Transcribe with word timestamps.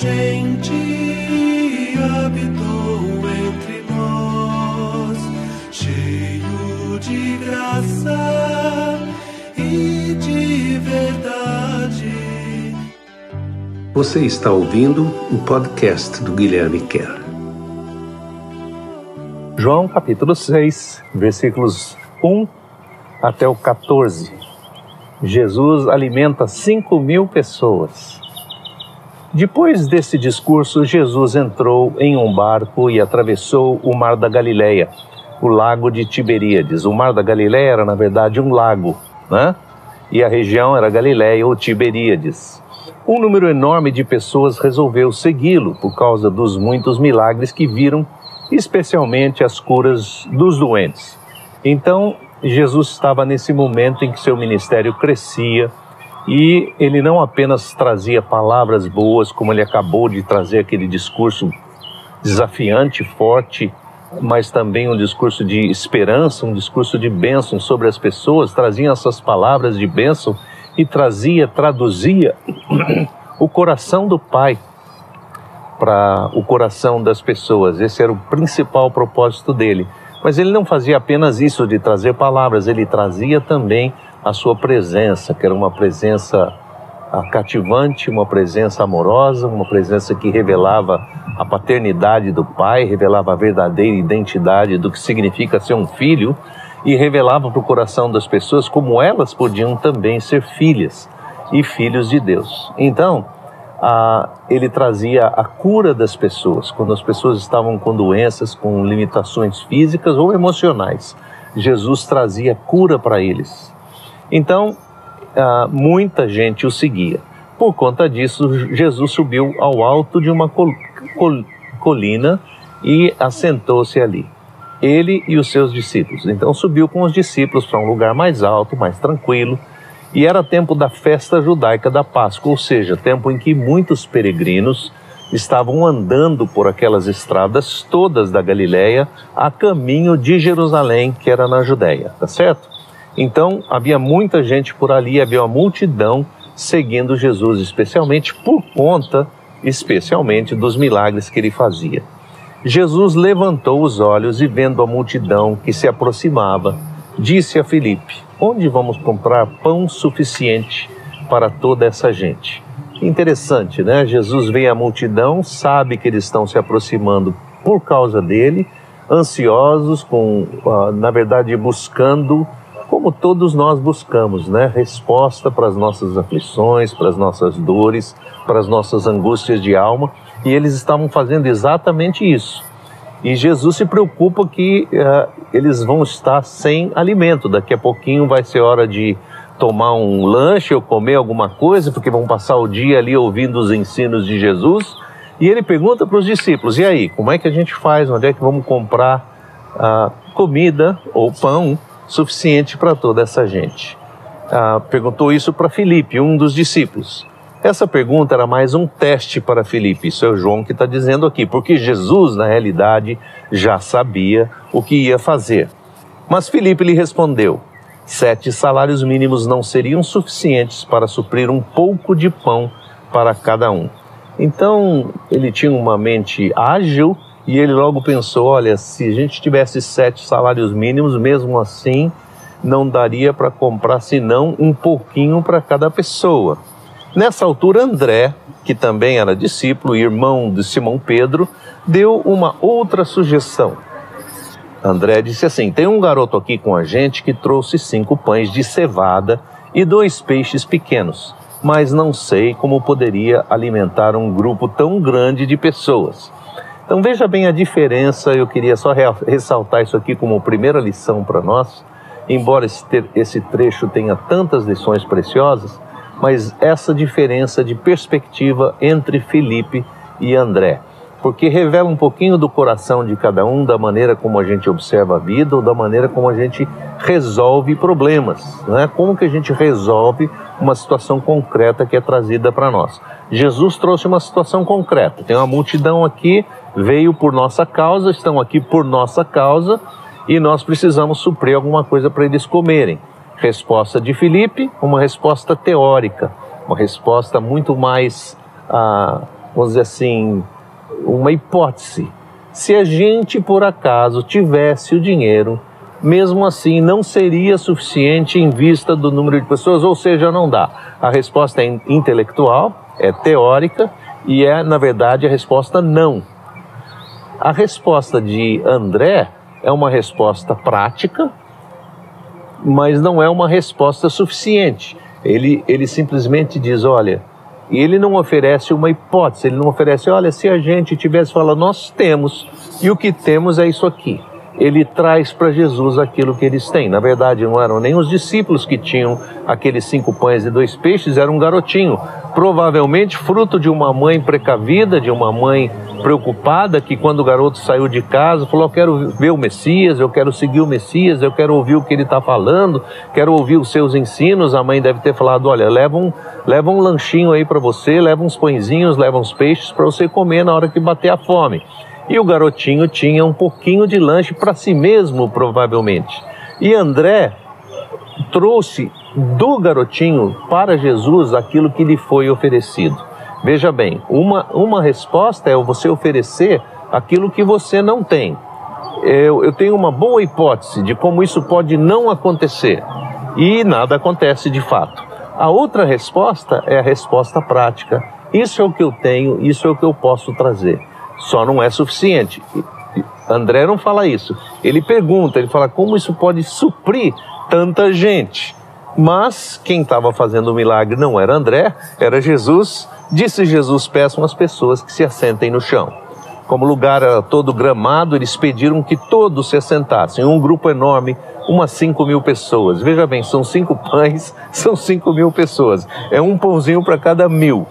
gente 0.00 0.72
habitou 2.24 3.28
entre 3.28 3.82
nós, 3.92 5.18
cheio 5.72 6.98
de 7.00 7.36
graça 7.38 9.00
e 9.56 10.14
de 10.14 10.78
verdade. 10.78 12.12
Você 13.92 14.24
está 14.24 14.52
ouvindo 14.52 15.02
o 15.32 15.38
podcast 15.44 16.22
do 16.22 16.32
Guilherme 16.32 16.80
Kerr. 16.82 17.18
João 19.56 19.88
capítulo 19.88 20.36
6, 20.36 21.02
versículos 21.12 21.96
1 22.22 22.46
até 23.20 23.48
o 23.48 23.56
14. 23.56 24.32
Jesus 25.24 25.88
alimenta 25.88 26.46
5 26.46 27.00
mil 27.00 27.26
pessoas. 27.26 28.27
Depois 29.32 29.86
desse 29.86 30.16
discurso, 30.16 30.86
Jesus 30.86 31.36
entrou 31.36 31.92
em 31.98 32.16
um 32.16 32.34
barco 32.34 32.88
e 32.88 32.98
atravessou 32.98 33.78
o 33.82 33.94
mar 33.94 34.16
da 34.16 34.26
Galileia, 34.26 34.88
o 35.42 35.48
lago 35.48 35.90
de 35.90 36.06
Tiberíades. 36.06 36.86
O 36.86 36.94
mar 36.94 37.12
da 37.12 37.20
Galileia 37.20 37.72
era, 37.72 37.84
na 37.84 37.94
verdade, 37.94 38.40
um 38.40 38.50
lago, 38.50 38.96
né? 39.30 39.54
E 40.10 40.24
a 40.24 40.28
região 40.28 40.74
era 40.74 40.88
Galileia 40.88 41.46
ou 41.46 41.54
Tiberíades. 41.54 42.62
Um 43.06 43.20
número 43.20 43.48
enorme 43.50 43.90
de 43.90 44.02
pessoas 44.02 44.58
resolveu 44.58 45.12
segui-lo 45.12 45.74
por 45.74 45.94
causa 45.94 46.30
dos 46.30 46.56
muitos 46.56 46.98
milagres 46.98 47.52
que 47.52 47.66
viram 47.66 48.06
especialmente 48.50 49.44
as 49.44 49.60
curas 49.60 50.26
dos 50.32 50.58
doentes. 50.58 51.18
Então, 51.62 52.16
Jesus 52.42 52.88
estava 52.88 53.26
nesse 53.26 53.52
momento 53.52 54.06
em 54.06 54.10
que 54.10 54.20
seu 54.20 54.36
ministério 54.38 54.94
crescia 54.94 55.70
e 56.28 56.74
ele 56.78 57.00
não 57.00 57.22
apenas 57.22 57.72
trazia 57.72 58.20
palavras 58.20 58.86
boas, 58.86 59.32
como 59.32 59.50
ele 59.50 59.62
acabou 59.62 60.10
de 60.10 60.22
trazer 60.22 60.58
aquele 60.58 60.86
discurso 60.86 61.50
desafiante, 62.22 63.02
forte, 63.02 63.72
mas 64.20 64.50
também 64.50 64.90
um 64.90 64.96
discurso 64.96 65.42
de 65.42 65.70
esperança, 65.70 66.44
um 66.44 66.52
discurso 66.52 66.98
de 66.98 67.08
bênção 67.08 67.58
sobre 67.58 67.88
as 67.88 67.96
pessoas, 67.96 68.52
trazia 68.52 68.90
essas 68.90 69.18
palavras 69.18 69.78
de 69.78 69.86
bênção 69.86 70.36
e 70.76 70.84
trazia, 70.84 71.48
traduzia 71.48 72.34
o 73.40 73.48
coração 73.48 74.06
do 74.06 74.18
Pai 74.18 74.58
para 75.78 76.28
o 76.34 76.42
coração 76.42 77.02
das 77.02 77.22
pessoas. 77.22 77.80
Esse 77.80 78.02
era 78.02 78.12
o 78.12 78.16
principal 78.16 78.90
propósito 78.90 79.54
dele. 79.54 79.86
Mas 80.22 80.38
ele 80.38 80.50
não 80.50 80.64
fazia 80.64 80.96
apenas 80.96 81.40
isso 81.40 81.66
de 81.66 81.78
trazer 81.78 82.12
palavras, 82.14 82.66
ele 82.66 82.84
trazia 82.84 83.40
também 83.40 83.94
a 84.28 84.32
sua 84.34 84.54
presença, 84.54 85.32
que 85.32 85.46
era 85.46 85.54
uma 85.54 85.70
presença 85.70 86.52
cativante, 87.30 88.10
uma 88.10 88.26
presença 88.26 88.84
amorosa, 88.84 89.48
uma 89.48 89.64
presença 89.66 90.14
que 90.14 90.28
revelava 90.30 91.00
a 91.38 91.46
paternidade 91.46 92.30
do 92.30 92.44
pai, 92.44 92.84
revelava 92.84 93.32
a 93.32 93.36
verdadeira 93.36 93.96
identidade 93.96 94.76
do 94.76 94.90
que 94.90 95.00
significa 95.00 95.58
ser 95.58 95.72
um 95.72 95.86
filho 95.86 96.36
e 96.84 96.94
revelava 96.94 97.50
para 97.50 97.58
o 97.58 97.62
coração 97.62 98.12
das 98.12 98.26
pessoas 98.26 98.68
como 98.68 99.00
elas 99.00 99.32
podiam 99.32 99.74
também 99.76 100.20
ser 100.20 100.42
filhas 100.42 101.08
e 101.50 101.62
filhos 101.62 102.10
de 102.10 102.20
Deus. 102.20 102.70
Então, 102.76 103.24
a, 103.80 104.28
ele 104.50 104.68
trazia 104.68 105.26
a 105.28 105.44
cura 105.44 105.94
das 105.94 106.14
pessoas, 106.14 106.70
quando 106.70 106.92
as 106.92 107.00
pessoas 107.00 107.38
estavam 107.38 107.78
com 107.78 107.96
doenças, 107.96 108.54
com 108.54 108.84
limitações 108.84 109.62
físicas 109.62 110.16
ou 110.16 110.34
emocionais. 110.34 111.16
Jesus 111.56 112.04
trazia 112.04 112.54
cura 112.54 112.98
para 112.98 113.22
eles. 113.22 113.77
Então, 114.30 114.76
a, 115.36 115.68
muita 115.70 116.28
gente 116.28 116.66
o 116.66 116.70
seguia. 116.70 117.20
Por 117.58 117.74
conta 117.74 118.08
disso, 118.08 118.74
Jesus 118.74 119.10
subiu 119.10 119.54
ao 119.58 119.82
alto 119.82 120.20
de 120.20 120.30
uma 120.30 120.48
col 120.48 120.72
col 121.16 121.44
colina 121.80 122.40
e 122.82 123.14
assentou-se 123.18 124.00
ali. 124.00 124.26
Ele 124.80 125.24
e 125.26 125.36
os 125.36 125.50
seus 125.50 125.72
discípulos. 125.72 126.26
Então, 126.26 126.54
subiu 126.54 126.88
com 126.88 127.02
os 127.02 127.12
discípulos 127.12 127.66
para 127.66 127.80
um 127.80 127.86
lugar 127.86 128.14
mais 128.14 128.42
alto, 128.42 128.76
mais 128.76 128.98
tranquilo 128.98 129.58
e 130.14 130.26
era 130.26 130.42
tempo 130.42 130.74
da 130.74 130.88
festa 130.88 131.40
judaica 131.40 131.90
da 131.90 132.02
Páscoa, 132.02 132.52
ou 132.52 132.56
seja, 132.56 132.96
tempo 132.96 133.30
em 133.30 133.38
que 133.38 133.54
muitos 133.54 134.06
peregrinos 134.06 134.92
estavam 135.32 135.86
andando 135.86 136.46
por 136.46 136.66
aquelas 136.66 137.06
estradas 137.06 137.82
todas 137.90 138.30
da 138.30 138.40
Galiléia 138.40 139.06
a 139.36 139.50
caminho 139.50 140.16
de 140.16 140.38
Jerusalém, 140.38 141.12
que 141.12 141.30
era 141.30 141.46
na 141.46 141.62
Judéia, 141.62 142.12
tá 142.18 142.26
certo? 142.26 142.68
Então 143.20 143.64
havia 143.68 143.98
muita 143.98 144.44
gente 144.44 144.72
por 144.72 144.92
ali, 144.92 145.20
havia 145.20 145.42
uma 145.42 145.48
multidão 145.48 146.24
seguindo 146.54 147.16
Jesus, 147.16 147.60
especialmente 147.60 148.32
por 148.32 148.62
conta, 148.74 149.26
especialmente 149.64 150.54
dos 150.54 150.76
milagres 150.76 151.28
que 151.28 151.40
ele 151.40 151.50
fazia. 151.50 152.00
Jesus 152.64 153.16
levantou 153.16 153.82
os 153.82 153.98
olhos 153.98 154.40
e 154.40 154.46
vendo 154.46 154.80
a 154.82 154.86
multidão 154.86 155.56
que 155.56 155.72
se 155.72 155.88
aproximava, 155.88 156.78
disse 157.18 157.58
a 157.58 157.64
Filipe: 157.64 158.22
Onde 158.40 158.68
vamos 158.68 158.96
comprar 158.98 159.46
pão 159.64 159.88
suficiente 159.88 160.88
para 161.28 161.50
toda 161.50 161.86
essa 161.86 162.12
gente? 162.12 162.62
Interessante, 163.02 163.82
né? 163.82 164.06
Jesus 164.06 164.48
vê 164.48 164.68
a 164.68 164.76
multidão, 164.76 165.42
sabe 165.42 165.96
que 165.96 166.06
eles 166.06 166.24
estão 166.24 166.46
se 166.46 166.56
aproximando 166.56 167.34
por 167.64 167.80
causa 167.80 168.22
dele, 168.22 168.64
ansiosos, 169.10 170.04
com, 170.04 170.46
uh, 170.64 170.92
na 170.92 171.10
verdade, 171.10 171.56
buscando, 171.56 172.46
como 172.88 173.12
todos 173.12 173.54
nós 173.54 173.78
buscamos, 173.78 174.48
né? 174.48 174.66
Resposta 174.74 175.50
para 175.50 175.68
as 175.68 175.76
nossas 175.76 176.16
aflições, 176.16 176.92
para 176.94 177.10
as 177.10 177.16
nossas 177.16 177.56
dores, 177.56 178.16
para 178.46 178.58
as 178.58 178.66
nossas 178.66 179.06
angústias 179.06 179.62
de 179.62 179.76
alma, 179.76 180.10
e 180.44 180.50
eles 180.50 180.74
estavam 180.74 181.08
fazendo 181.08 181.46
exatamente 181.46 182.24
isso. 182.24 182.64
E 183.22 183.36
Jesus 183.36 183.76
se 183.76 183.84
preocupa 183.84 184.46
que 184.46 184.88
uh, 184.92 185.28
eles 185.52 185.84
vão 185.84 186.02
estar 186.02 186.42
sem 186.44 186.90
alimento. 186.94 187.48
Daqui 187.48 187.74
a 187.74 187.78
pouquinho 187.78 188.26
vai 188.26 188.42
ser 188.42 188.60
hora 188.60 188.86
de 188.86 189.16
tomar 189.58 189.92
um 189.92 190.24
lanche 190.24 190.74
ou 190.74 190.80
comer 190.80 191.16
alguma 191.16 191.48
coisa, 191.48 191.92
porque 191.92 192.10
vão 192.10 192.26
passar 192.26 192.56
o 192.56 192.66
dia 192.66 192.98
ali 192.98 193.16
ouvindo 193.16 193.58
os 193.58 193.70
ensinos 193.70 194.24
de 194.24 194.38
Jesus. 194.38 194.96
E 195.40 195.48
ele 195.48 195.62
pergunta 195.62 196.06
para 196.06 196.16
os 196.16 196.24
discípulos: 196.24 196.78
e 196.78 196.84
aí, 196.84 197.08
como 197.10 197.30
é 197.30 197.38
que 197.38 197.48
a 197.48 197.50
gente 197.50 197.74
faz? 197.74 198.08
Onde 198.08 198.28
é 198.28 198.32
que 198.32 198.40
vamos 198.40 198.64
comprar 198.64 199.70
uh, 199.74 200.12
comida 200.32 200.98
ou 201.12 201.30
pão 201.32 201.76
suficiente 202.08 202.76
para 202.76 202.96
toda 202.96 203.22
essa 203.22 203.46
gente? 203.46 203.96
Uh, 204.46 204.80
perguntou 204.90 205.32
isso 205.32 205.52
para 205.52 205.68
Filipe, 205.68 206.18
um 206.18 206.36
dos 206.36 206.52
discípulos. 206.52 207.24
Essa 207.62 207.86
pergunta 207.86 208.34
era 208.34 208.46
mais 208.46 208.74
um 208.74 208.86
teste 208.86 209.40
para 209.40 209.62
Felipe, 209.64 210.08
isso 210.08 210.24
é 210.24 210.28
o 210.28 210.36
João 210.36 210.64
que 210.64 210.72
está 210.72 210.86
dizendo 210.86 211.26
aqui, 211.26 211.44
porque 211.44 211.76
Jesus, 211.76 212.34
na 212.34 212.46
realidade, 212.46 213.18
já 213.52 213.78
sabia 213.78 214.50
o 214.72 214.82
que 214.82 214.94
ia 214.94 215.18
fazer. 215.18 215.68
Mas 216.28 216.48
Felipe 216.48 216.84
lhe 216.84 216.94
respondeu: 216.94 217.60
Sete 218.06 218.50
salários 218.52 219.02
mínimos 219.02 219.46
não 219.46 219.62
seriam 219.62 220.02
suficientes 220.02 220.84
para 220.84 221.06
suprir 221.06 221.50
um 221.50 221.60
pouco 221.60 222.14
de 222.14 222.30
pão 222.30 222.70
para 223.12 223.34
cada 223.34 223.70
um. 223.70 223.90
Então 224.38 225.10
ele 225.30 225.50
tinha 225.50 225.72
uma 225.72 225.98
mente 225.98 226.52
ágil 226.54 227.16
e 227.48 227.58
ele 227.58 227.72
logo 227.72 228.02
pensou: 228.02 228.46
olha, 228.46 228.76
se 228.76 229.08
a 229.08 229.10
gente 229.10 229.40
tivesse 229.40 229.80
sete 229.80 230.24
salários 230.26 230.70
mínimos, 230.70 231.16
mesmo 231.16 231.58
assim, 231.58 232.12
não 232.62 232.86
daria 232.86 233.32
para 233.32 233.50
comprar 233.50 234.00
senão 234.00 234.54
um 234.58 234.74
pouquinho 234.74 235.42
para 235.42 235.58
cada 235.62 235.90
pessoa. 235.90 236.58
Nessa 237.16 237.46
altura, 237.46 237.82
André, 237.82 238.34
que 238.64 238.74
também 238.74 239.18
era 239.18 239.34
discípulo 239.34 239.96
e 239.96 240.02
irmão 240.02 240.52
de 240.52 240.62
Simão 240.62 240.98
Pedro, 240.98 241.48
deu 241.86 242.20
uma 242.22 242.54
outra 242.60 243.02
sugestão. 243.02 243.78
André 244.84 245.22
disse 245.22 245.46
assim: 245.46 245.72
Tem 245.72 245.86
um 245.86 246.00
garoto 246.00 246.36
aqui 246.36 246.58
com 246.58 246.76
a 246.76 246.84
gente 246.84 247.22
que 247.22 247.32
trouxe 247.32 247.78
cinco 247.78 248.14
pães 248.14 248.52
de 248.52 248.62
cevada 248.62 249.40
e 249.74 249.86
dois 249.86 250.20
peixes 250.20 250.66
pequenos, 250.66 251.34
mas 251.62 251.94
não 251.94 252.12
sei 252.12 252.52
como 252.52 252.82
poderia 252.82 253.42
alimentar 253.48 254.14
um 254.14 254.34
grupo 254.34 254.68
tão 254.68 255.00
grande 255.00 255.46
de 255.46 255.56
pessoas. 255.56 256.30
Então 256.88 257.02
veja 257.02 257.28
bem 257.28 257.46
a 257.46 257.52
diferença, 257.52 258.32
eu 258.32 258.46
queria 258.46 258.74
só 258.74 258.94
ressaltar 259.26 259.82
isso 259.82 259.94
aqui 259.94 260.16
como 260.16 260.40
primeira 260.40 260.80
lição 260.80 261.22
para 261.22 261.42
nós, 261.42 261.84
embora 262.26 262.64
esse 262.64 263.40
trecho 263.42 263.88
tenha 263.88 264.16
tantas 264.16 264.64
lições 264.64 265.04
preciosas, 265.04 265.78
mas 266.18 266.56
essa 266.58 266.94
diferença 266.94 267.62
de 267.62 267.74
perspectiva 267.74 268.74
entre 268.80 269.20
Felipe 269.20 269.84
e 270.18 270.34
André, 270.34 270.80
porque 271.20 271.50
revela 271.50 271.90
um 271.90 271.96
pouquinho 271.96 272.38
do 272.38 272.48
coração 272.48 273.04
de 273.04 273.14
cada 273.16 273.44
um, 273.44 273.66
da 273.66 273.76
maneira 273.76 274.16
como 274.16 274.38
a 274.38 274.44
gente 274.44 274.70
observa 274.70 275.16
a 275.16 275.18
vida 275.18 275.56
ou 275.56 275.60
da 275.60 275.74
maneira 275.74 276.08
como 276.08 276.26
a 276.26 276.34
gente 276.34 276.66
resolve 276.98 277.74
problemas, 277.76 278.64
né? 278.66 278.88
Como 278.96 279.14
que 279.14 279.26
a 279.26 279.28
gente 279.28 279.52
resolve 279.52 280.30
uma 280.60 280.74
situação 280.74 281.20
concreta 281.20 281.84
que 281.84 281.96
é 281.96 282.00
trazida 282.00 282.50
para 282.50 282.70
nós. 282.70 283.00
Jesus 283.30 283.76
trouxe 283.76 284.06
uma 284.06 284.18
situação 284.18 284.64
concreta. 284.64 285.22
Tem 285.22 285.36
uma 285.36 285.46
multidão 285.46 286.04
aqui, 286.04 286.44
veio 286.82 287.12
por 287.12 287.32
nossa 287.32 287.66
causa, 287.66 288.10
estão 288.10 288.40
aqui 288.40 288.60
por 288.60 288.84
nossa 288.84 289.24
causa 289.24 289.80
e 290.28 290.38
nós 290.38 290.62
precisamos 290.62 291.18
suprir 291.18 291.56
alguma 291.56 291.82
coisa 291.82 292.10
para 292.10 292.24
eles 292.24 292.46
comerem. 292.46 292.98
Resposta 293.36 294.00
de 294.00 294.12
Felipe, 294.14 294.70
uma 294.82 295.00
resposta 295.00 295.54
teórica, 295.54 296.32
uma 296.66 296.76
resposta 296.76 297.40
muito 297.40 297.76
mais, 297.76 298.36
ah, 298.68 299.22
vamos 299.54 299.70
dizer 299.70 299.80
assim, 299.80 300.42
uma 301.04 301.32
hipótese. 301.32 302.10
Se 302.52 302.74
a 302.74 302.84
gente 302.84 303.40
por 303.40 303.62
acaso 303.62 304.22
tivesse 304.22 304.94
o 304.94 305.00
dinheiro, 305.00 305.60
mesmo 306.02 306.44
assim 306.44 306.80
não 306.80 307.02
seria 307.02 307.56
suficiente 307.56 308.38
em 308.38 308.50
vista 308.50 308.94
do 308.94 309.10
número 309.10 309.40
de 309.40 309.46
pessoas, 309.46 309.84
ou 309.84 309.94
seja, 309.94 310.30
não 310.30 310.48
dá. 310.48 310.68
A 311.00 311.10
resposta 311.10 311.62
é 311.62 311.80
intelectual, 311.88 312.72
é 312.98 313.12
teórica 313.12 313.90
e 314.26 314.44
é, 314.44 314.62
na 314.62 314.78
verdade, 314.78 315.26
a 315.26 315.30
resposta 315.30 315.80
não. 315.80 316.22
A 317.40 317.52
resposta 317.52 318.20
de 318.20 318.60
André 318.64 319.28
é 319.62 319.70
uma 319.70 319.88
resposta 319.88 320.54
prática, 320.54 321.30
mas 322.64 323.00
não 323.00 323.22
é 323.22 323.28
uma 323.28 323.48
resposta 323.48 324.08
suficiente. 324.08 324.96
Ele, 325.24 325.64
ele 325.68 325.86
simplesmente 325.86 326.58
diz: 326.58 326.84
olha, 326.84 327.22
ele 327.70 327.98
não 327.98 328.14
oferece 328.14 328.74
uma 328.74 328.90
hipótese, 328.90 329.48
ele 329.48 329.56
não 329.56 329.68
oferece, 329.68 330.10
olha, 330.10 330.32
se 330.32 330.48
a 330.48 330.58
gente 330.58 330.96
tivesse 330.96 331.32
falado, 331.32 331.58
nós 331.58 331.90
temos, 331.90 332.48
e 332.82 332.90
o 332.90 332.96
que 332.96 333.12
temos 333.12 333.58
é 333.58 333.66
isso 333.66 333.86
aqui 333.86 334.20
ele 334.58 334.84
traz 334.84 335.32
para 335.32 335.52
Jesus 335.52 335.98
aquilo 335.98 336.34
que 336.34 336.44
eles 336.44 336.68
têm. 336.70 336.88
Na 336.88 337.00
verdade, 337.00 337.44
não 337.44 337.60
eram 337.62 337.80
nem 337.80 337.94
os 337.94 338.08
discípulos 338.08 338.64
que 338.64 338.76
tinham 338.76 339.20
aqueles 339.46 339.84
cinco 339.84 340.12
pães 340.12 340.44
e 340.44 340.50
dois 340.50 340.76
peixes, 340.76 341.16
era 341.16 341.30
um 341.30 341.38
garotinho, 341.38 341.98
provavelmente 342.34 343.16
fruto 343.16 343.58
de 343.58 343.70
uma 343.70 343.92
mãe 343.92 344.20
precavida, 344.20 345.00
de 345.00 345.10
uma 345.10 345.32
mãe 345.32 345.70
preocupada, 346.02 346.80
que 346.80 346.96
quando 346.96 347.20
o 347.20 347.24
garoto 347.24 347.58
saiu 347.58 347.88
de 347.88 348.02
casa 348.02 348.46
falou: 348.46 348.66
Eu 348.66 348.70
quero 348.70 349.10
ver 349.10 349.30
o 349.30 349.36
Messias, 349.36 350.00
eu 350.00 350.08
quero 350.08 350.32
seguir 350.32 350.60
o 350.60 350.66
Messias, 350.66 351.22
eu 351.22 351.32
quero 351.32 351.54
ouvir 351.54 351.76
o 351.76 351.82
que 351.82 351.94
ele 351.94 352.02
está 352.02 352.20
falando, 352.20 352.82
quero 353.14 353.32
ouvir 353.32 353.56
os 353.56 353.70
seus 353.70 353.94
ensinos. 353.94 354.54
A 354.54 354.62
mãe 354.62 354.80
deve 354.80 355.00
ter 355.00 355.14
falado: 355.14 355.48
Olha, 355.48 355.68
leva 355.68 355.96
um, 355.96 356.12
leva 356.46 356.70
um 356.70 356.80
lanchinho 356.80 357.32
aí 357.32 357.44
para 357.44 357.58
você, 357.58 358.00
leva 358.00 358.22
uns 358.22 358.36
pãezinhos, 358.36 358.96
leva 358.96 359.18
uns 359.18 359.32
peixes 359.32 359.70
para 359.70 359.84
você 359.84 360.08
comer 360.08 360.44
na 360.44 360.54
hora 360.54 360.68
que 360.68 360.80
bater 360.80 361.10
a 361.10 361.16
fome. 361.16 361.62
E 362.08 362.18
o 362.18 362.24
garotinho 362.24 362.88
tinha 362.88 363.24
um 363.24 363.32
pouquinho 363.32 363.86
de 363.86 363.98
lanche 363.98 364.32
para 364.32 364.54
si 364.54 364.72
mesmo, 364.72 365.28
provavelmente. 365.28 366.22
E 366.60 366.74
André 366.74 367.32
trouxe 368.32 368.90
do 369.14 369.58
garotinho 369.58 370.34
para 370.48 370.76
Jesus 370.76 371.34
aquilo 371.34 371.70
que 371.70 371.84
lhe 371.84 371.96
foi 371.96 372.30
oferecido. 372.30 372.96
Veja 373.44 373.70
bem, 373.70 374.02
uma, 374.08 374.46
uma 374.52 374.82
resposta 374.82 375.48
é 375.50 375.56
você 375.56 375.88
oferecer 375.88 376.60
aquilo 376.90 377.30
que 377.30 377.44
você 377.44 377.80
não 377.80 378.02
tem. 378.02 378.36
Eu, 379.02 379.44
eu 379.44 379.52
tenho 379.52 379.74
uma 379.74 379.92
boa 379.92 380.22
hipótese 380.22 380.82
de 380.82 380.94
como 380.94 381.22
isso 381.22 381.42
pode 381.42 381.76
não 381.76 382.10
acontecer 382.10 382.82
e 383.36 383.62
nada 383.62 383.96
acontece 383.96 384.50
de 384.50 384.60
fato. 384.60 385.02
A 385.36 385.48
outra 385.48 385.84
resposta 385.84 386.64
é 386.66 386.78
a 386.78 386.82
resposta 386.82 387.40
prática. 387.40 388.02
Isso 388.32 388.60
é 388.60 388.64
o 388.64 388.72
que 388.72 388.82
eu 388.82 388.90
tenho, 388.90 389.40
isso 389.40 389.68
é 389.68 389.70
o 389.70 389.76
que 389.76 389.84
eu 389.84 389.94
posso 389.94 390.34
trazer. 390.34 390.80
Só 391.18 391.44
não 391.44 391.62
é 391.62 391.70
suficiente. 391.70 392.42
André 393.28 393.66
não 393.66 393.76
fala 393.76 394.06
isso. 394.06 394.36
Ele 394.64 394.80
pergunta, 394.80 395.38
ele 395.38 395.48
fala 395.48 395.68
como 395.68 395.96
isso 395.96 396.14
pode 396.14 396.42
suprir 396.42 397.14
tanta 397.50 397.92
gente. 397.92 398.56
Mas 398.96 399.60
quem 399.62 399.82
estava 399.82 400.12
fazendo 400.12 400.48
o 400.48 400.54
milagre 400.54 400.96
não 400.96 401.20
era 401.20 401.34
André, 401.34 401.74
era 402.00 402.20
Jesus. 402.20 402.88
Disse 403.12 403.44
Jesus: 403.44 403.86
peçam 403.86 404.24
às 404.24 404.34
pessoas 404.34 404.82
que 404.82 404.92
se 404.92 405.04
assentem 405.04 405.50
no 405.50 405.60
chão. 405.60 405.92
Como 406.48 406.64
o 406.64 406.68
lugar 406.68 407.02
era 407.02 407.20
todo 407.20 407.52
gramado, 407.52 408.16
eles 408.16 408.34
pediram 408.34 408.82
que 408.82 408.96
todos 408.96 409.50
se 409.50 409.56
assentassem. 409.58 410.24
Um 410.24 410.40
grupo 410.40 410.70
enorme, 410.70 411.14
umas 411.46 411.70
5 411.72 412.06
mil 412.06 412.22
pessoas. 412.22 412.80
Veja 412.80 413.06
bem, 413.06 413.22
são 413.22 413.44
cinco 413.44 413.76
pães, 413.76 414.34
são 414.50 414.74
5 414.74 415.12
mil 415.12 415.30
pessoas. 415.30 415.86
É 416.10 416.22
um 416.22 416.38
pãozinho 416.38 416.82
para 416.82 416.96
cada 416.96 417.28
mil. 417.28 417.66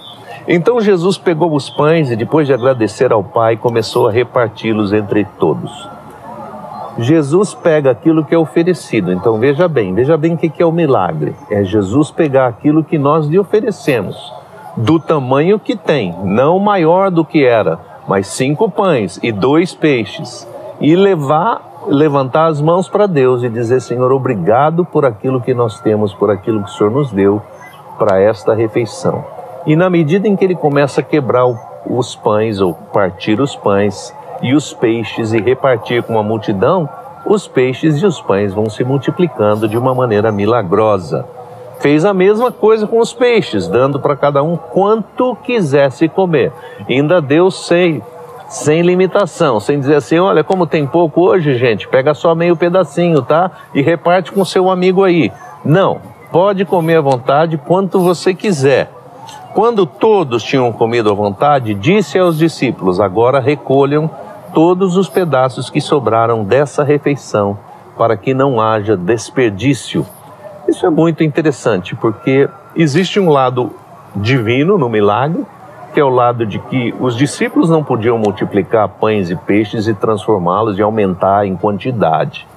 Então 0.48 0.80
Jesus 0.80 1.18
pegou 1.18 1.54
os 1.54 1.70
pães 1.70 2.10
e, 2.10 2.16
depois 2.16 2.48
de 2.48 2.54
agradecer 2.54 3.12
ao 3.12 3.22
Pai, 3.22 3.58
começou 3.58 4.08
a 4.08 4.12
reparti-los 4.12 4.94
entre 4.94 5.26
todos. 5.38 5.90
Jesus 6.98 7.54
pega 7.54 7.92
aquilo 7.92 8.24
que 8.24 8.34
é 8.34 8.38
oferecido. 8.38 9.12
Então 9.12 9.38
veja 9.38 9.68
bem, 9.68 9.94
veja 9.94 10.16
bem 10.16 10.36
o 10.36 10.38
que 10.38 10.62
é 10.62 10.66
o 10.66 10.72
milagre. 10.72 11.36
É 11.52 11.66
Jesus 11.66 12.12
pegar 12.12 12.48
aquilo 12.48 12.84
que 12.84 12.98
nós 12.98 13.28
lhe 13.28 13.38
oferecemos, 13.38 14.34
do 14.78 15.00
tamanho 15.00 15.60
que 15.60 15.76
tem, 15.76 16.16
não 16.24 16.58
maior 16.60 17.12
do 17.12 17.26
que 17.26 17.46
era, 17.46 17.78
mas 18.08 18.28
cinco 18.28 18.72
pães 18.72 19.20
e 19.22 19.34
dois 19.34 19.76
peixes, 19.76 20.48
e 20.80 20.96
levar, 20.96 21.84
levantar 21.88 22.48
as 22.48 22.62
mãos 22.62 22.88
para 22.88 23.06
Deus 23.06 23.44
e 23.44 23.50
dizer: 23.50 23.82
Senhor, 23.82 24.12
obrigado 24.14 24.86
por 24.86 25.04
aquilo 25.04 25.42
que 25.42 25.54
nós 25.54 25.82
temos, 25.82 26.14
por 26.14 26.32
aquilo 26.32 26.64
que 26.64 26.70
o 26.70 26.74
Senhor 26.74 26.92
nos 26.92 27.12
deu 27.12 27.42
para 28.00 28.20
esta 28.20 28.56
refeição. 28.56 29.37
E 29.68 29.76
na 29.76 29.90
medida 29.90 30.30
em 30.30 30.36
que 30.38 30.46
ele 30.46 30.56
começa 30.56 31.02
a 31.02 31.04
quebrar 31.04 31.46
os 31.86 32.16
pães 32.16 32.62
ou 32.62 32.74
partir 32.74 33.42
os 33.42 33.54
pães 33.54 34.16
e 34.42 34.56
os 34.56 34.74
peixes 34.74 35.34
e 35.34 35.42
repartir 35.42 36.02
com 36.04 36.18
a 36.18 36.24
multidão, 36.24 36.88
os 37.26 37.50
peixes 37.50 38.02
e 38.02 38.06
os 38.06 38.22
pães 38.22 38.54
vão 38.54 38.70
se 38.70 38.86
multiplicando 38.86 39.68
de 39.68 39.78
uma 39.78 39.94
maneira 39.94 40.32
milagrosa. 40.32 41.26
Fez 41.82 42.06
a 42.06 42.14
mesma 42.14 42.50
coisa 42.50 42.88
com 42.88 43.00
os 43.00 43.12
peixes, 43.12 43.68
dando 43.68 44.00
para 44.00 44.16
cada 44.16 44.42
um 44.42 44.56
quanto 44.56 45.36
quisesse 45.44 46.08
comer. 46.08 46.54
ainda 46.90 47.22
deu 47.22 47.52
sem, 47.52 48.02
sem 48.48 48.82
limitação, 48.82 49.60
sem 49.60 49.82
dizer 49.82 49.96
assim: 49.96 50.18
olha, 50.18 50.46
como 50.46 50.66
tem 50.66 50.88
pouco 50.88 51.22
hoje, 51.22 51.58
gente, 51.58 51.90
pega 51.90 52.14
só 52.14 52.34
meio 52.34 52.56
pedacinho, 52.56 53.22
tá? 53.22 53.52
E 53.76 53.82
reparte 53.82 54.32
com 54.32 54.46
seu 54.46 54.72
amigo 54.72 55.04
aí. 55.04 55.30
Não, 55.66 56.00
pode 56.32 56.64
comer 56.64 57.00
à 57.00 57.02
vontade 57.02 57.58
quanto 57.58 58.00
você 58.00 58.34
quiser. 58.34 58.97
Quando 59.54 59.86
todos 59.86 60.44
tinham 60.44 60.72
comido 60.72 61.10
à 61.10 61.14
vontade, 61.14 61.74
disse 61.74 62.20
aos 62.20 62.38
discípulos: 62.38 63.00
Agora 63.00 63.40
recolham 63.40 64.10
todos 64.54 64.96
os 64.98 65.10
pedaços 65.10 65.70
que 65.70 65.82
sobraram 65.82 66.44
dessa 66.44 66.84
refeição, 66.84 67.58
para 67.98 68.16
que 68.16 68.34
não 68.34 68.62
haja 68.62 68.96
desperdício. 68.96 70.06
Isso 70.68 70.86
é 70.86 70.90
muito 70.90 71.24
interessante, 71.24 71.96
porque 71.96 72.50
existe 72.76 73.20
um 73.20 73.30
lado 73.30 73.72
divino 74.16 74.78
no 74.78 74.90
milagre, 74.90 75.46
que 75.94 76.00
é 76.00 76.04
o 76.04 76.10
lado 76.10 76.46
de 76.46 76.60
que 76.60 76.94
os 77.00 77.16
discípulos 77.16 77.70
não 77.70 77.84
podiam 77.84 78.18
multiplicar 78.18 78.88
pães 78.88 79.30
e 79.30 79.36
peixes 79.36 79.88
e 79.88 79.94
transformá-los 79.94 80.78
e 80.78 80.82
aumentar 80.82 81.46
em 81.46 81.56
quantidade, 81.56 82.48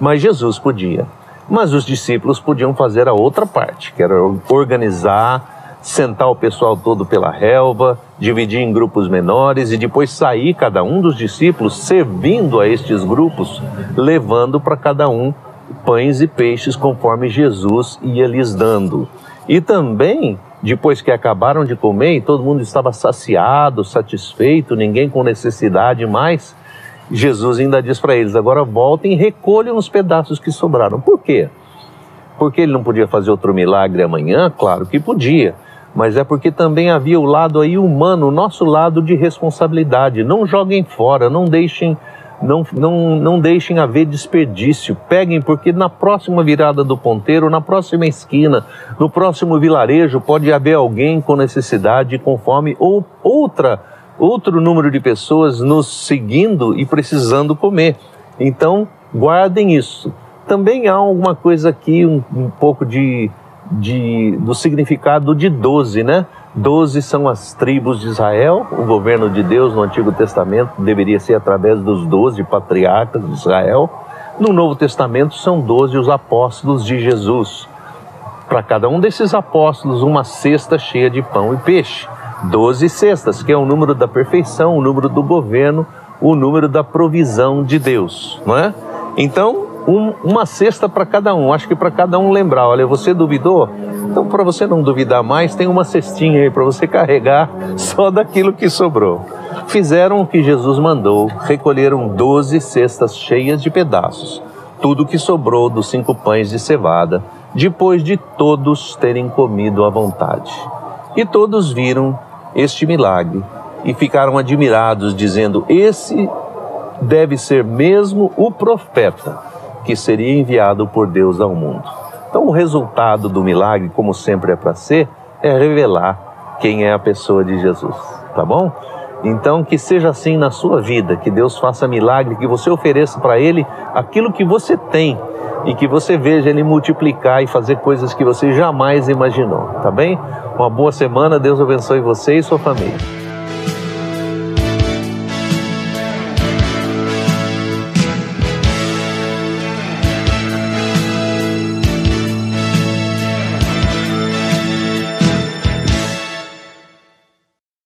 mas 0.00 0.20
Jesus 0.20 0.58
podia. 0.58 1.06
Mas 1.48 1.72
os 1.72 1.84
discípulos 1.84 2.40
podiam 2.40 2.74
fazer 2.74 3.08
a 3.08 3.12
outra 3.12 3.46
parte, 3.46 3.92
que 3.92 4.02
era 4.02 4.14
organizar 4.48 5.57
sentar 5.80 6.28
o 6.28 6.36
pessoal 6.36 6.76
todo 6.76 7.06
pela 7.06 7.30
relva, 7.30 7.98
dividir 8.18 8.60
em 8.60 8.72
grupos 8.72 9.08
menores 9.08 9.70
e 9.70 9.76
depois 9.76 10.10
sair 10.10 10.54
cada 10.54 10.82
um 10.82 11.00
dos 11.00 11.16
discípulos 11.16 11.78
servindo 11.78 12.60
a 12.60 12.68
estes 12.68 13.04
grupos, 13.04 13.62
levando 13.96 14.60
para 14.60 14.76
cada 14.76 15.08
um 15.08 15.32
pães 15.84 16.20
e 16.20 16.26
peixes 16.26 16.74
conforme 16.74 17.28
Jesus 17.28 17.98
ia 18.02 18.26
lhes 18.26 18.54
dando. 18.54 19.08
E 19.48 19.60
também, 19.60 20.38
depois 20.62 21.00
que 21.00 21.10
acabaram 21.10 21.64
de 21.64 21.76
comer 21.76 22.16
e 22.16 22.20
todo 22.20 22.42
mundo 22.42 22.60
estava 22.60 22.92
saciado, 22.92 23.84
satisfeito, 23.84 24.76
ninguém 24.76 25.08
com 25.08 25.22
necessidade 25.22 26.04
mais, 26.04 26.54
Jesus 27.10 27.58
ainda 27.58 27.82
diz 27.82 27.98
para 27.98 28.16
eles: 28.16 28.36
agora 28.36 28.64
voltem 28.64 29.12
e 29.12 29.16
recolham 29.16 29.76
os 29.76 29.88
pedaços 29.88 30.38
que 30.38 30.50
sobraram. 30.50 31.00
Por 31.00 31.18
quê? 31.20 31.48
Porque 32.38 32.60
ele 32.60 32.72
não 32.72 32.82
podia 32.82 33.08
fazer 33.08 33.30
outro 33.30 33.54
milagre 33.54 34.02
amanhã? 34.02 34.52
Claro 34.56 34.84
que 34.84 35.00
podia 35.00 35.54
mas 35.98 36.16
é 36.16 36.22
porque 36.22 36.52
também 36.52 36.92
havia 36.92 37.18
o 37.18 37.24
lado 37.24 37.60
aí 37.60 37.76
humano, 37.76 38.28
o 38.28 38.30
nosso 38.30 38.64
lado 38.64 39.02
de 39.02 39.16
responsabilidade. 39.16 40.22
Não 40.22 40.46
joguem 40.46 40.84
fora, 40.84 41.28
não 41.28 41.44
deixem, 41.44 41.98
não, 42.40 42.64
não, 42.72 43.16
não 43.16 43.40
deixem 43.40 43.80
haver 43.80 44.06
desperdício. 44.06 44.96
Peguem, 45.08 45.42
porque 45.42 45.72
na 45.72 45.88
próxima 45.88 46.44
virada 46.44 46.84
do 46.84 46.96
ponteiro, 46.96 47.50
na 47.50 47.60
próxima 47.60 48.06
esquina, 48.06 48.64
no 48.96 49.10
próximo 49.10 49.58
vilarejo, 49.58 50.20
pode 50.20 50.52
haver 50.52 50.74
alguém 50.74 51.20
com 51.20 51.34
necessidade, 51.34 52.16
com 52.16 52.38
fome, 52.38 52.76
ou 52.78 53.04
outra, 53.20 53.82
outro 54.20 54.60
número 54.60 54.92
de 54.92 55.00
pessoas 55.00 55.58
nos 55.58 56.06
seguindo 56.06 56.78
e 56.78 56.86
precisando 56.86 57.56
comer. 57.56 57.96
Então, 58.38 58.86
guardem 59.12 59.74
isso. 59.74 60.12
Também 60.46 60.86
há 60.86 60.94
alguma 60.94 61.34
coisa 61.34 61.70
aqui, 61.70 62.06
um, 62.06 62.22
um 62.32 62.50
pouco 62.50 62.86
de 62.86 63.28
de, 63.70 64.36
do 64.40 64.54
significado 64.54 65.34
de 65.34 65.48
doze, 65.48 66.02
né? 66.02 66.26
Doze 66.54 67.02
são 67.02 67.28
as 67.28 67.52
tribos 67.52 68.00
de 68.00 68.08
Israel. 68.08 68.66
O 68.72 68.84
governo 68.84 69.28
de 69.28 69.42
Deus 69.42 69.74
no 69.74 69.82
Antigo 69.82 70.10
Testamento 70.12 70.80
deveria 70.80 71.20
ser 71.20 71.34
através 71.34 71.80
dos 71.80 72.06
doze 72.06 72.42
patriarcas 72.42 73.24
de 73.24 73.32
Israel. 73.32 73.90
No 74.40 74.52
Novo 74.52 74.74
Testamento 74.74 75.34
são 75.34 75.60
doze 75.60 75.96
os 75.98 76.08
apóstolos 76.08 76.84
de 76.84 76.98
Jesus. 76.98 77.68
Para 78.48 78.62
cada 78.62 78.88
um 78.88 78.98
desses 78.98 79.34
apóstolos, 79.34 80.02
uma 80.02 80.24
cesta 80.24 80.78
cheia 80.78 81.10
de 81.10 81.20
pão 81.20 81.52
e 81.52 81.58
peixe. 81.58 82.08
Doze 82.44 82.88
cestas, 82.88 83.42
que 83.42 83.52
é 83.52 83.56
o 83.56 83.66
número 83.66 83.94
da 83.94 84.08
perfeição, 84.08 84.76
o 84.76 84.80
número 84.80 85.08
do 85.08 85.22
governo, 85.22 85.86
o 86.20 86.34
número 86.34 86.68
da 86.68 86.82
provisão 86.82 87.62
de 87.62 87.78
Deus, 87.78 88.40
não 88.46 88.56
é? 88.56 88.72
Então, 89.16 89.67
um, 89.88 90.12
uma 90.22 90.44
cesta 90.44 90.86
para 90.86 91.06
cada 91.06 91.34
um. 91.34 91.50
Acho 91.50 91.66
que 91.66 91.74
para 91.74 91.90
cada 91.90 92.18
um 92.18 92.30
lembrar, 92.30 92.68
olha, 92.68 92.86
você 92.86 93.14
duvidou? 93.14 93.70
Então, 94.04 94.26
para 94.26 94.44
você 94.44 94.66
não 94.66 94.82
duvidar 94.82 95.22
mais, 95.22 95.54
tem 95.54 95.66
uma 95.66 95.82
cestinha 95.82 96.42
aí 96.42 96.50
para 96.50 96.62
você 96.62 96.86
carregar 96.86 97.48
só 97.76 98.10
daquilo 98.10 98.52
que 98.52 98.68
sobrou. 98.68 99.24
Fizeram 99.66 100.20
o 100.20 100.26
que 100.26 100.42
Jesus 100.42 100.78
mandou, 100.78 101.26
recolheram 101.26 102.08
doze 102.08 102.60
cestas 102.60 103.16
cheias 103.16 103.62
de 103.62 103.70
pedaços, 103.70 104.42
tudo 104.82 105.06
que 105.06 105.18
sobrou 105.18 105.70
dos 105.70 105.88
cinco 105.88 106.14
pães 106.14 106.50
de 106.50 106.58
cevada, 106.58 107.22
depois 107.54 108.04
de 108.04 108.16
todos 108.16 108.94
terem 108.96 109.28
comido 109.28 109.84
à 109.84 109.90
vontade. 109.90 110.52
E 111.16 111.24
todos 111.24 111.72
viram 111.72 112.18
este 112.54 112.86
milagre 112.86 113.42
e 113.84 113.94
ficaram 113.94 114.38
admirados, 114.38 115.14
dizendo: 115.14 115.64
Esse 115.68 116.28
deve 117.00 117.36
ser 117.36 117.64
mesmo 117.64 118.32
o 118.36 118.50
profeta 118.50 119.57
que 119.84 119.96
seria 119.96 120.38
enviado 120.38 120.86
por 120.86 121.06
Deus 121.06 121.40
ao 121.40 121.54
mundo. 121.54 121.82
Então, 122.28 122.46
o 122.46 122.50
resultado 122.50 123.28
do 123.28 123.42
milagre, 123.42 123.90
como 123.94 124.12
sempre 124.12 124.52
é 124.52 124.56
para 124.56 124.74
ser, 124.74 125.08
é 125.42 125.56
revelar 125.56 126.56
quem 126.60 126.84
é 126.84 126.92
a 126.92 126.98
pessoa 126.98 127.44
de 127.44 127.58
Jesus, 127.58 127.96
tá 128.34 128.44
bom? 128.44 128.70
Então, 129.24 129.64
que 129.64 129.78
seja 129.78 130.10
assim 130.10 130.36
na 130.36 130.50
sua 130.50 130.80
vida, 130.80 131.16
que 131.16 131.30
Deus 131.30 131.58
faça 131.58 131.88
milagre, 131.88 132.36
que 132.36 132.46
você 132.46 132.70
ofereça 132.70 133.18
para 133.18 133.38
Ele 133.38 133.66
aquilo 133.94 134.32
que 134.32 134.44
você 134.44 134.76
tem 134.76 135.18
e 135.64 135.74
que 135.74 135.88
você 135.88 136.16
veja 136.16 136.50
Ele 136.50 136.62
multiplicar 136.62 137.42
e 137.42 137.46
fazer 137.46 137.76
coisas 137.76 138.14
que 138.14 138.24
você 138.24 138.52
jamais 138.52 139.08
imaginou, 139.08 139.68
tá 139.82 139.90
bem? 139.90 140.18
Uma 140.56 140.70
boa 140.70 140.92
semana, 140.92 141.38
Deus 141.38 141.60
abençoe 141.60 142.00
você 142.00 142.36
e 142.36 142.42
sua 142.42 142.58
família. 142.58 143.27